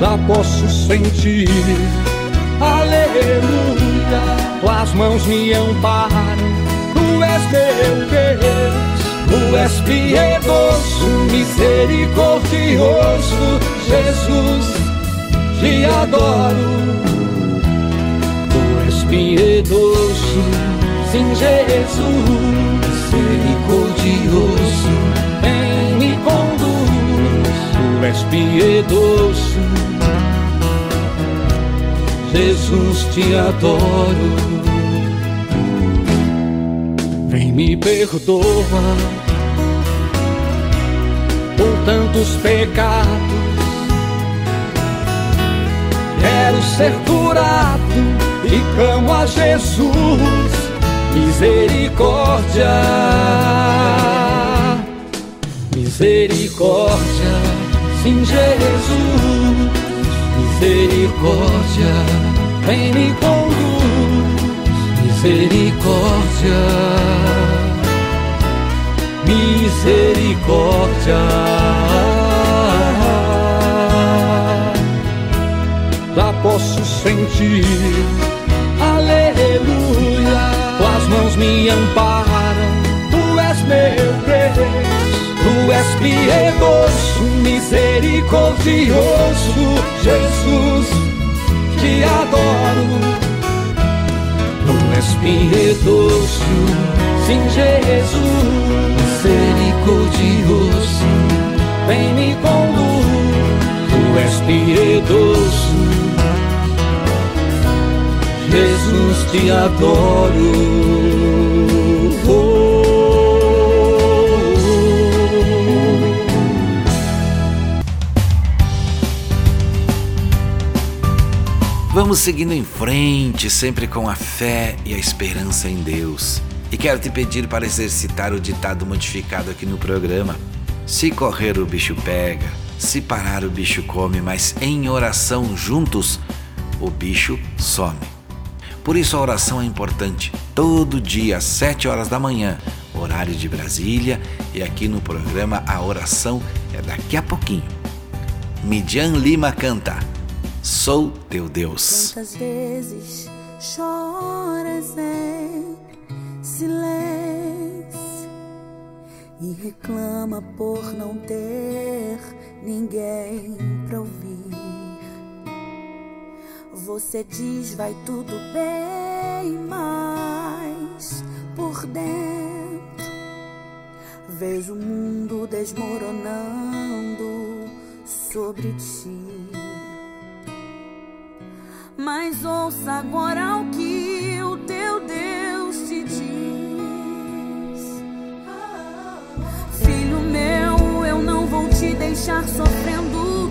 Lá 0.00 0.18
posso 0.26 0.66
sentir, 0.68 1.48
aleluia, 2.60 4.22
tuas 4.60 4.92
mãos 4.94 5.24
me 5.26 5.52
amparam, 5.54 6.36
tu 6.94 7.24
és 7.24 7.42
meu 7.50 8.06
Deus. 8.08 8.96
Tu 9.28 9.56
és 9.56 9.80
piedoso, 9.80 11.08
misericordioso, 11.32 13.58
Jesus, 13.88 14.66
te 15.58 15.84
adoro. 15.84 16.76
Tu 18.48 18.60
és 18.86 19.02
piedoso, 19.04 20.42
sim, 21.10 21.34
Jesus, 21.34 22.75
misericordioso, 23.12 24.90
vem 25.42 25.96
me 25.98 26.16
conduz. 26.24 27.56
Tu 27.72 28.04
és 28.04 28.22
piedoso, 28.30 29.60
Jesus, 32.32 33.04
te 33.14 33.36
adoro 33.36 34.56
vem 37.28 37.52
me 37.52 37.76
perdoa 37.76 38.44
por 41.56 41.72
tantos 41.84 42.28
pecados. 42.42 43.06
Quero 46.20 46.62
ser 46.76 46.92
curado 47.06 47.76
e 48.44 48.74
clamo 48.74 49.12
a 49.12 49.26
Jesus, 49.26 50.55
misericórdia, 51.16 52.74
misericórdia, 55.74 57.34
sim, 58.02 58.24
Jesus, 58.24 58.96
misericórdia, 60.38 61.94
vem 62.66 62.92
me 62.92 63.14
conduz. 63.14 63.56
Misericórdia, 65.02 66.62
misericórdia. 69.26 71.22
Já 76.14 76.28
posso 76.42 76.84
sentir, 77.02 77.64
mãos 81.06 81.36
me 81.36 81.68
amparam, 81.68 82.82
tu 83.10 83.40
és 83.40 83.62
meu 83.62 84.12
Deus. 84.26 84.96
Tu 85.46 85.54
és 85.72 85.86
piedoso, 86.00 87.22
misericordioso, 87.42 89.64
Jesus, 90.02 90.88
te 91.80 91.92
adoro 92.02 92.98
Tu 94.66 94.74
és 94.98 95.08
piedoso, 95.22 96.56
sim, 97.26 97.42
Jesus, 97.54 98.46
misericordioso, 98.96 101.10
vem 101.86 102.08
me 102.14 102.28
conduz. 102.42 103.06
Tu 103.90 104.00
és 104.18 104.34
piedoso, 104.46 105.65
Jesus, 108.56 109.30
te 109.30 109.50
adoro. 109.50 110.86
Vamos 121.92 122.18
seguindo 122.20 122.54
em 122.54 122.64
frente, 122.64 123.50
sempre 123.50 123.86
com 123.86 124.08
a 124.08 124.14
fé 124.14 124.76
e 124.86 124.94
a 124.94 124.98
esperança 124.98 125.68
em 125.68 125.82
Deus. 125.82 126.40
E 126.72 126.78
quero 126.78 126.98
te 126.98 127.10
pedir 127.10 127.46
para 127.48 127.66
exercitar 127.66 128.32
o 128.32 128.40
ditado 128.40 128.86
modificado 128.86 129.50
aqui 129.50 129.66
no 129.66 129.76
programa. 129.76 130.34
Se 130.86 131.10
correr 131.10 131.58
o 131.58 131.66
bicho 131.66 131.94
pega, 132.06 132.50
se 132.78 133.02
parar 133.02 133.44
o 133.44 133.50
bicho 133.50 133.82
come, 133.82 134.22
mas 134.22 134.54
em 134.62 134.88
oração 134.88 135.54
juntos 135.54 136.18
o 136.80 136.88
bicho 136.88 137.38
some. 137.58 138.15
Por 138.86 138.96
isso 138.96 139.16
a 139.16 139.20
oração 139.20 139.60
é 139.60 139.64
importante. 139.64 140.32
Todo 140.54 141.00
dia 141.00 141.38
às 141.38 141.44
7 141.44 141.88
horas 141.88 142.06
da 142.06 142.20
manhã, 142.20 142.56
horário 142.94 143.34
de 143.34 143.48
Brasília, 143.48 144.22
e 144.54 144.62
aqui 144.62 144.86
no 144.86 145.00
programa 145.00 145.64
a 145.66 145.82
oração 145.82 146.40
é 146.72 146.80
daqui 146.80 147.16
a 147.16 147.22
pouquinho. 147.22 147.64
Midian 148.62 149.08
Lima 149.08 149.50
canta 149.50 149.98
Sou 150.62 151.10
teu 151.28 151.48
Deus. 151.48 152.12
Quantas 152.12 152.36
vezes 152.36 153.28
choras 153.58 154.96
em 154.96 155.76
silêncio 156.40 157.90
e 159.40 159.52
reclama 159.64 160.40
por 160.56 160.92
não 160.92 161.16
ter 161.16 162.20
ninguém 162.62 163.56
pra 163.88 163.98
ouvir. 163.98 164.45
Você 166.86 167.22
diz 167.24 167.74
vai 167.74 167.92
tudo 168.06 168.32
bem, 168.52 169.58
mas 169.68 171.24
por 171.56 171.84
dentro 171.84 173.04
vejo 174.28 174.74
o 174.74 174.76
mundo 174.76 175.48
desmoronando 175.48 177.68
sobre 178.04 178.72
ti. 178.74 179.50
Mas 181.96 182.44
ouça 182.44 182.92
agora 182.92 183.56
o 183.56 183.68
que 183.70 184.40
o 184.44 184.56
teu 184.58 185.00
Deus 185.00 185.88
te 185.88 186.04
diz. 186.04 186.20
Filho 189.84 190.20
meu, 190.20 191.04
eu 191.04 191.20
não 191.20 191.48
vou 191.48 191.68
te 191.68 191.96
deixar 191.96 192.46
sofrendo 192.46 193.35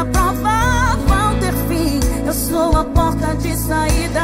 essa 0.00 0.04
prova 0.06 0.96
vão 1.06 1.38
ter 1.38 1.52
fim. 1.68 2.00
Eu 2.26 2.32
sou 2.32 2.76
a 2.76 2.84
porta 2.84 3.34
de 3.36 3.54
saída, 3.56 4.22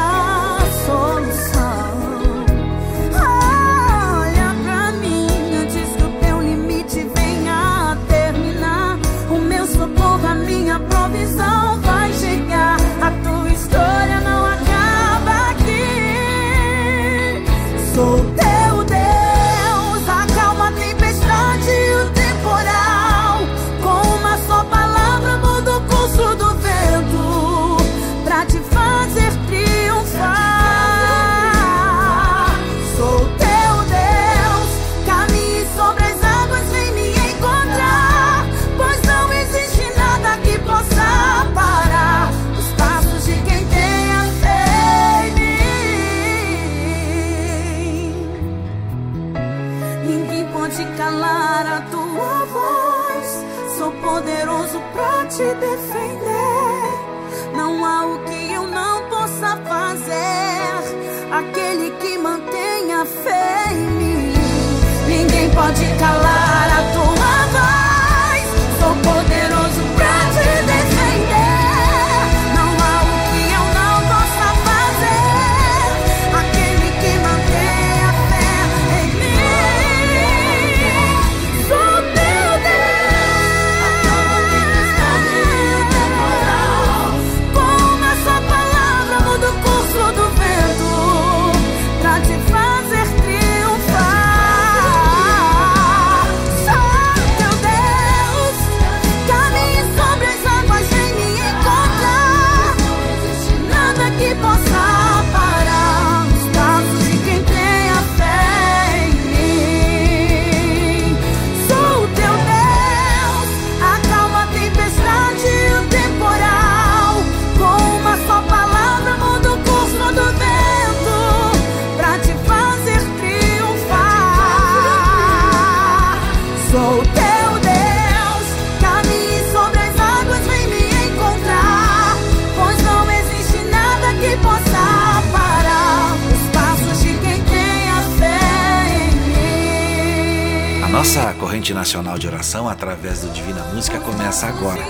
pode 65.57 65.87
calar 65.97 66.46
oração 142.57 142.69
através 142.69 143.21
do 143.21 143.29
Divina 143.29 143.63
Música 143.73 143.99
começa 143.99 144.47
agora. 144.47 144.81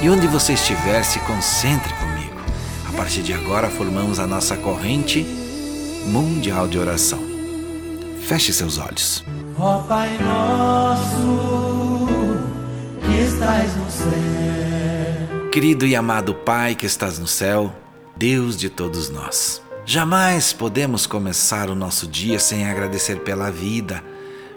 E 0.00 0.10
onde 0.10 0.26
você 0.26 0.54
estiver, 0.54 1.04
se 1.04 1.20
concentre 1.20 1.92
comigo. 1.94 2.34
A 2.88 2.96
partir 2.96 3.22
de 3.22 3.32
agora, 3.32 3.70
formamos 3.70 4.18
a 4.18 4.26
nossa 4.26 4.56
corrente 4.56 5.22
mundial 6.06 6.66
de 6.66 6.78
oração. 6.78 7.20
Feche 8.22 8.52
seus 8.52 8.78
olhos. 8.78 9.24
Ó 9.58 9.78
Pai 9.82 10.18
nosso, 10.18 12.08
que 13.00 13.20
estás 13.20 13.76
no 13.76 13.90
céu. 13.90 15.50
Querido 15.52 15.86
e 15.86 15.94
amado 15.94 16.34
Pai 16.34 16.74
que 16.74 16.86
estás 16.86 17.18
no 17.18 17.26
céu, 17.28 17.72
Deus 18.16 18.56
de 18.56 18.68
todos 18.68 19.08
nós. 19.08 19.62
Jamais 19.84 20.52
podemos 20.52 21.06
começar 21.06 21.70
o 21.70 21.74
nosso 21.74 22.06
dia 22.06 22.38
sem 22.38 22.66
agradecer 22.68 23.20
pela 23.20 23.50
vida, 23.50 24.02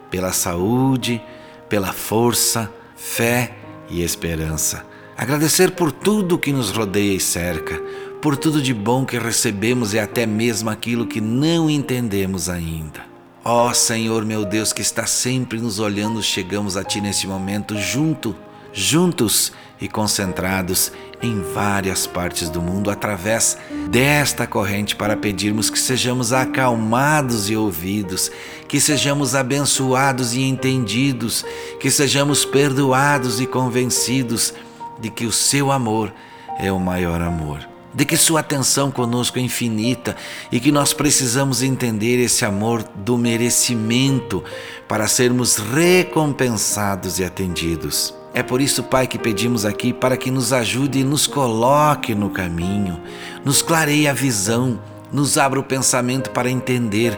pela 0.10 0.32
saúde, 0.32 1.22
pela 1.70 1.94
força, 1.94 2.72
fé 2.96 3.56
e 3.90 4.02
esperança. 4.02 4.86
Agradecer 5.18 5.72
por 5.72 5.92
tudo 5.92 6.38
que 6.38 6.52
nos 6.52 6.72
rodeia 6.72 7.14
e 7.14 7.20
cerca, 7.20 7.82
por 8.22 8.36
tudo 8.36 8.62
de 8.62 8.74
bom 8.74 9.06
que 9.06 9.18
recebemos 9.18 9.94
e 9.94 10.00
até 10.00 10.26
mesmo 10.26 10.70
aquilo 10.70 11.08
que 11.08 11.22
não 11.22 11.70
entendemos 11.70 12.50
ainda. 12.50 13.06
Ó 13.44 13.72
Senhor 13.74 14.26
meu 14.26 14.44
Deus 14.44 14.74
que 14.74 14.82
está 14.82 15.06
sempre 15.06 15.60
nos 15.60 15.80
olhando, 15.80 16.22
chegamos 16.22 16.76
a 16.76 16.84
Ti 16.84 17.00
nesse 17.00 17.28
momento 17.28 17.78
junto, 17.78 18.36
juntos 18.74 19.54
e 19.80 19.88
concentrados 19.88 20.92
em 21.22 21.42
várias 21.42 22.08
partes 22.08 22.50
do 22.50 22.62
mundo 22.62 22.90
através 22.90 23.58
desta 23.90 24.48
corrente 24.48 24.96
para 24.96 25.18
pedirmos 25.18 25.70
que 25.70 25.80
sejamos 25.80 26.32
acalmados 26.32 27.50
e 27.50 27.56
ouvidos, 27.56 28.32
que 28.68 28.80
sejamos 28.80 29.36
abençoados 29.36 30.34
e 30.34 30.42
entendidos, 30.44 31.46
que 31.80 31.90
sejamos 31.90 32.46
perdoados 32.46 33.40
e 33.42 33.48
convencidos 33.48 34.54
de 35.00 35.10
que 35.10 35.26
o 35.26 35.32
seu 35.32 35.72
amor 35.72 36.14
é 36.60 36.72
o 36.72 36.80
maior 36.80 37.22
amor 37.22 37.76
de 37.96 38.04
que 38.04 38.18
sua 38.18 38.42
atenção 38.42 38.92
conosco 38.92 39.40
é 39.40 39.42
infinita 39.42 40.18
e 40.52 40.60
que 40.60 40.70
nós 40.70 40.92
precisamos 40.92 41.64
entender 41.64 42.22
esse 42.22 42.44
amor 42.44 42.84
do 42.84 43.18
merecimento 43.18 44.44
para 44.86 45.08
sermos 45.08 45.56
recompensados 45.56 47.20
e 47.20 47.24
atendidos. 47.24 48.14
É 48.36 48.44
por 48.44 48.60
isso, 48.60 48.84
Pai, 48.84 49.08
que 49.08 49.18
pedimos 49.18 49.64
aqui 49.64 49.94
para 49.94 50.18
que 50.18 50.30
nos 50.30 50.52
ajude 50.52 51.00
e 51.00 51.04
nos 51.06 51.26
coloque 51.26 52.14
no 52.14 52.30
caminho, 52.30 53.00
nos 53.46 53.62
clareie 53.62 54.10
a 54.10 54.14
visão, 54.14 54.78
nos 55.10 55.38
abra 55.38 55.58
o 55.58 55.64
pensamento 55.64 56.32
para 56.32 56.50
entender. 56.50 57.18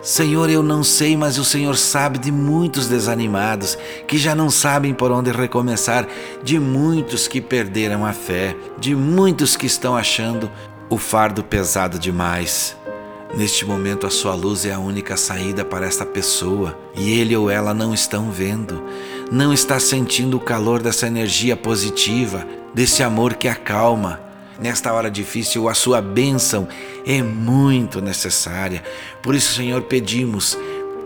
Senhor, 0.00 0.48
eu 0.48 0.62
não 0.62 0.84
sei, 0.84 1.16
mas 1.16 1.36
o 1.36 1.44
Senhor 1.44 1.76
sabe 1.76 2.16
de 2.16 2.30
muitos 2.30 2.86
desanimados 2.86 3.76
que 4.06 4.16
já 4.16 4.36
não 4.36 4.48
sabem 4.50 4.94
por 4.94 5.10
onde 5.10 5.32
recomeçar, 5.32 6.06
de 6.44 6.60
muitos 6.60 7.26
que 7.26 7.40
perderam 7.40 8.06
a 8.06 8.12
fé, 8.12 8.54
de 8.78 8.94
muitos 8.94 9.56
que 9.56 9.66
estão 9.66 9.96
achando 9.96 10.48
o 10.88 10.96
fardo 10.96 11.42
pesado 11.42 11.98
demais. 11.98 12.76
Neste 13.34 13.64
momento, 13.64 14.06
a 14.06 14.10
sua 14.10 14.34
luz 14.34 14.66
é 14.66 14.74
a 14.74 14.78
única 14.78 15.16
saída 15.16 15.64
para 15.64 15.86
esta 15.86 16.04
pessoa 16.04 16.78
e 16.94 17.18
ele 17.18 17.34
ou 17.34 17.50
ela 17.50 17.72
não 17.72 17.94
estão 17.94 18.30
vendo, 18.30 18.82
não 19.32 19.50
está 19.50 19.80
sentindo 19.80 20.36
o 20.36 20.40
calor 20.40 20.82
dessa 20.82 21.06
energia 21.06 21.56
positiva, 21.56 22.46
desse 22.74 23.02
amor 23.02 23.32
que 23.32 23.48
acalma. 23.48 24.20
Nesta 24.60 24.92
hora 24.92 25.10
difícil, 25.10 25.70
a 25.70 25.74
sua 25.74 26.02
bênção 26.02 26.68
é 27.06 27.22
muito 27.22 28.02
necessária. 28.02 28.82
Por 29.22 29.34
isso, 29.34 29.54
Senhor, 29.54 29.80
pedimos, 29.84 30.58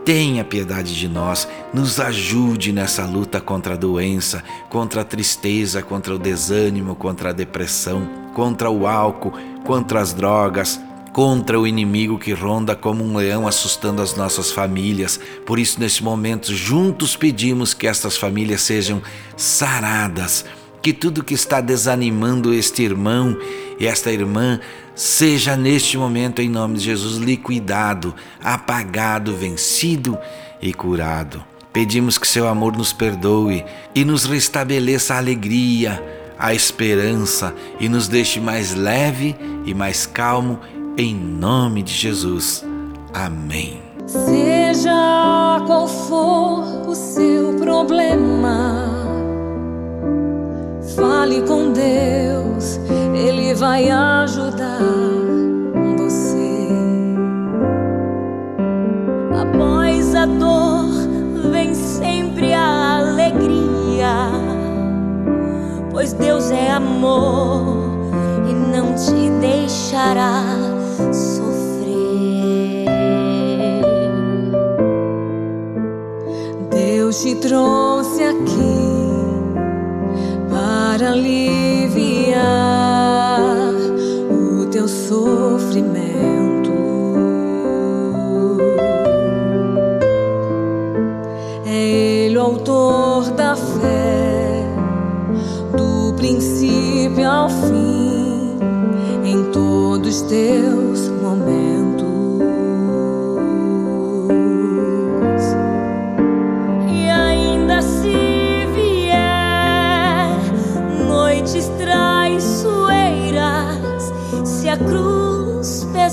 tenha 0.05 0.43
piedade 0.43 0.97
de 0.97 1.07
nós, 1.07 1.47
nos 1.73 2.01
ajude 2.01 2.73
nessa 2.73 3.07
luta 3.07 3.41
contra 3.41 3.75
a 3.75 3.77
doença, 3.77 4.43
contra 4.69 5.03
a 5.03 5.05
tristeza, 5.05 5.81
contra 5.81 6.13
o 6.13 6.19
desânimo, 6.19 6.97
contra 6.97 7.31
a 7.31 7.33
depressão, 7.33 8.09
contra 8.35 8.69
o 8.69 8.89
álcool, 8.89 9.35
contra 9.65 10.01
as 10.01 10.13
drogas, 10.13 10.81
contra 11.17 11.59
o 11.59 11.67
inimigo 11.67 12.19
que 12.19 12.35
ronda 12.35 12.77
como 12.77 13.03
um 13.03 13.17
leão 13.17 13.49
assustando 13.49 14.03
as 14.03 14.15
nossas 14.15 14.53
famílias. 14.53 15.19
Por 15.47 15.59
isso, 15.59 15.81
neste 15.81 16.05
momento, 16.05 16.55
juntos 16.55 17.17
pedimos 17.17 17.73
que 17.73 17.87
estas 17.87 18.19
famílias 18.19 18.61
sejam 18.61 19.01
saradas, 19.35 20.45
que 20.83 20.93
tudo 20.93 21.25
que 21.25 21.33
está 21.33 21.63
desanimando 21.63 22.53
este 22.53 22.83
irmão 22.83 23.35
e 23.81 23.87
esta 23.87 24.13
irmã 24.13 24.61
seja 24.95 25.57
neste 25.57 25.97
momento, 25.97 26.43
em 26.43 26.51
nome 26.51 26.77
de 26.77 26.85
Jesus, 26.85 27.17
liquidado, 27.17 28.15
apagado, 28.45 29.35
vencido 29.35 30.19
e 30.61 30.75
curado. 30.75 31.43
Pedimos 31.73 32.19
que 32.19 32.29
seu 32.29 32.47
amor 32.47 32.77
nos 32.77 32.93
perdoe 32.93 33.65
e 33.95 34.05
nos 34.05 34.27
restabeleça 34.27 35.15
a 35.15 35.17
alegria, 35.17 35.99
a 36.39 36.53
esperança 36.53 37.55
e 37.81 37.89
nos 37.89 38.07
deixe 38.07 38.39
mais 38.39 38.75
leve 38.75 39.35
e 39.65 39.73
mais 39.73 40.05
calmo 40.05 40.61
em 40.97 41.15
nome 41.15 41.83
de 41.83 41.93
Jesus. 41.93 42.65
Amém. 43.13 43.83
Seja 44.07 45.63
qual 45.67 45.87
for 45.87 46.89
o 46.89 46.95
seu 46.95 47.55
problema, 47.55 48.89
fale 50.95 51.43
com 51.43 51.73
Deus, 51.73 52.79
Ele 53.15 53.53
vai 53.55 53.91
ajudar 53.91 54.79
você. 55.99 56.69
Após 59.41 60.15
a 60.15 60.27
dor, 60.27 60.89
vem 61.51 61.75
sempre 61.75 62.55
a 62.55 62.99
alegria, 62.99 64.31
pois 65.91 66.13
Deus 66.13 66.51
é 66.53 66.71
amor 66.71 67.91
e 68.49 68.55
não 68.55 68.95
te 68.95 69.31
deixará 69.41 70.76
sofrer. 71.13 72.87
Deus 76.71 77.23
te 77.23 77.35
trouxe 77.37 78.23
aqui 78.23 78.97
para 80.49 81.11
aliviar 81.13 82.39
o 84.31 84.67
teu 84.67 84.89
sofrimento. 84.89 86.73
É 91.67 92.27
Ele 92.27 92.39
o 92.39 92.41
autor 92.41 93.31
da 93.33 93.55
fé, 93.55 94.65
do 95.77 96.15
princípio 96.15 97.29
ao 97.29 97.51
fim, 97.51 98.59
em 99.25 99.45
todos 99.53 100.23
teus 100.23 100.86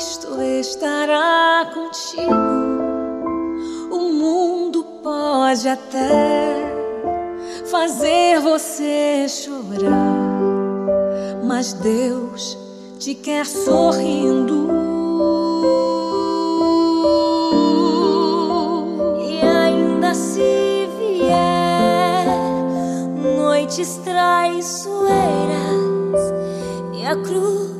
Cristo 0.00 0.40
estará 0.40 1.70
contigo. 1.74 2.32
O 3.90 3.98
mundo 3.98 4.82
pode 5.02 5.68
até 5.68 6.56
fazer 7.70 8.40
você 8.40 9.26
chorar, 9.28 10.16
mas 11.44 11.74
Deus 11.74 12.56
te 12.98 13.14
quer 13.14 13.44
sorrindo. 13.44 14.70
E 19.18 19.38
ainda 19.46 20.14
se 20.14 20.88
vier 20.98 22.24
noites 23.36 24.00
traiçoeiras 24.02 25.10
a 27.06 27.16
cruz 27.16 27.79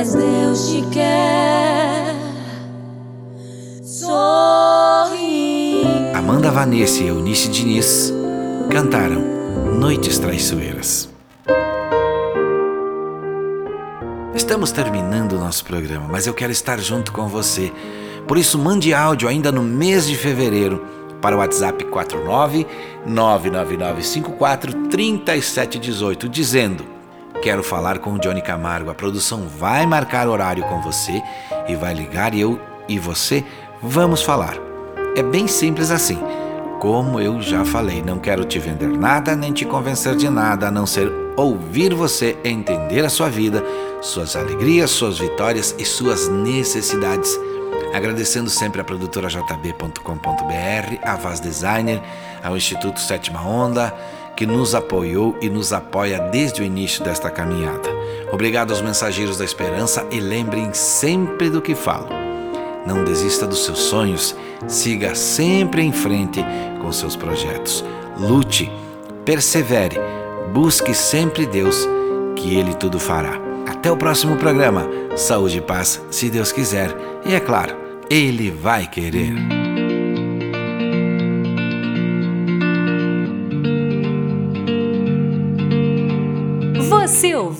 Mas 0.00 0.14
Deus 0.14 0.70
te 0.70 0.80
quer 0.92 2.14
sorrir. 3.84 5.84
Amanda 6.14 6.50
Vanessa 6.50 7.02
e 7.02 7.08
Eunice 7.08 7.50
Diniz 7.50 8.10
cantaram 8.70 9.20
Noites 9.78 10.18
Traiçoeiras. 10.18 11.10
Estamos 14.34 14.72
terminando 14.72 15.34
o 15.34 15.38
nosso 15.38 15.66
programa, 15.66 16.08
mas 16.10 16.26
eu 16.26 16.32
quero 16.32 16.50
estar 16.50 16.80
junto 16.80 17.12
com 17.12 17.28
você. 17.28 17.70
Por 18.26 18.38
isso, 18.38 18.58
mande 18.58 18.94
áudio 18.94 19.28
ainda 19.28 19.52
no 19.52 19.62
mês 19.62 20.06
de 20.06 20.16
fevereiro 20.16 20.82
para 21.20 21.36
o 21.36 21.40
WhatsApp 21.40 21.84
49 21.84 22.66
99954 23.06 24.88
3718, 24.88 26.26
dizendo 26.26 26.89
Quero 27.42 27.62
falar 27.62 28.00
com 28.00 28.12
o 28.12 28.18
Johnny 28.18 28.42
Camargo. 28.42 28.90
A 28.90 28.94
produção 28.94 29.48
vai 29.48 29.86
marcar 29.86 30.28
horário 30.28 30.62
com 30.64 30.82
você 30.82 31.22
e 31.66 31.74
vai 31.74 31.94
ligar 31.94 32.34
e 32.34 32.40
eu 32.40 32.60
e 32.86 32.98
você 32.98 33.44
vamos 33.82 34.22
falar. 34.22 34.56
É 35.16 35.22
bem 35.22 35.46
simples 35.46 35.90
assim. 35.90 36.18
Como 36.78 37.18
eu 37.18 37.40
já 37.40 37.64
falei, 37.64 38.02
não 38.02 38.18
quero 38.18 38.44
te 38.44 38.58
vender 38.58 38.88
nada 38.88 39.34
nem 39.34 39.52
te 39.52 39.64
convencer 39.64 40.16
de 40.16 40.28
nada, 40.28 40.68
a 40.68 40.70
não 40.70 40.86
ser 40.86 41.10
ouvir 41.36 41.94
você 41.94 42.36
entender 42.44 43.04
a 43.04 43.10
sua 43.10 43.28
vida, 43.28 43.64
suas 44.02 44.36
alegrias, 44.36 44.90
suas 44.90 45.18
vitórias 45.18 45.74
e 45.78 45.84
suas 45.84 46.28
necessidades. 46.28 47.38
Agradecendo 47.92 48.48
sempre 48.48 48.80
a 48.80 48.84
produtora 48.84 49.28
jb.com.br, 49.28 50.98
a 51.02 51.16
Vaz 51.16 51.40
Designer, 51.40 52.00
ao 52.42 52.56
Instituto 52.56 53.00
Sétima 53.00 53.42
Onda, 53.46 53.94
que 54.40 54.46
nos 54.46 54.74
apoiou 54.74 55.36
e 55.42 55.50
nos 55.50 55.70
apoia 55.70 56.18
desde 56.18 56.62
o 56.62 56.64
início 56.64 57.04
desta 57.04 57.28
caminhada. 57.28 57.90
Obrigado 58.32 58.70
aos 58.70 58.80
mensageiros 58.80 59.36
da 59.36 59.44
esperança 59.44 60.06
e 60.10 60.18
lembrem 60.18 60.72
sempre 60.72 61.50
do 61.50 61.60
que 61.60 61.74
falo. 61.74 62.08
Não 62.86 63.04
desista 63.04 63.46
dos 63.46 63.66
seus 63.66 63.80
sonhos, 63.80 64.34
siga 64.66 65.14
sempre 65.14 65.82
em 65.82 65.92
frente 65.92 66.42
com 66.80 66.90
seus 66.90 67.16
projetos. 67.16 67.84
Lute, 68.18 68.72
persevere, 69.26 69.98
busque 70.54 70.94
sempre 70.94 71.44
Deus, 71.44 71.86
que 72.34 72.56
Ele 72.56 72.72
tudo 72.72 72.98
fará. 72.98 73.38
Até 73.66 73.92
o 73.92 73.96
próximo 73.98 74.38
programa. 74.38 74.88
Saúde 75.16 75.58
e 75.58 75.60
paz, 75.60 76.00
se 76.10 76.30
Deus 76.30 76.50
quiser. 76.50 76.96
E 77.26 77.34
é 77.34 77.40
claro, 77.40 77.76
Ele 78.08 78.50
vai 78.50 78.86
querer. 78.86 79.69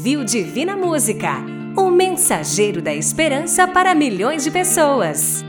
ouviu 0.01 0.25
Divina 0.25 0.75
Música, 0.75 1.45
o 1.77 1.91
mensageiro 1.91 2.81
da 2.81 2.95
esperança 2.95 3.69
para 3.69 3.95
milhões 3.95 4.43
de 4.43 4.51
pessoas. 4.51 5.45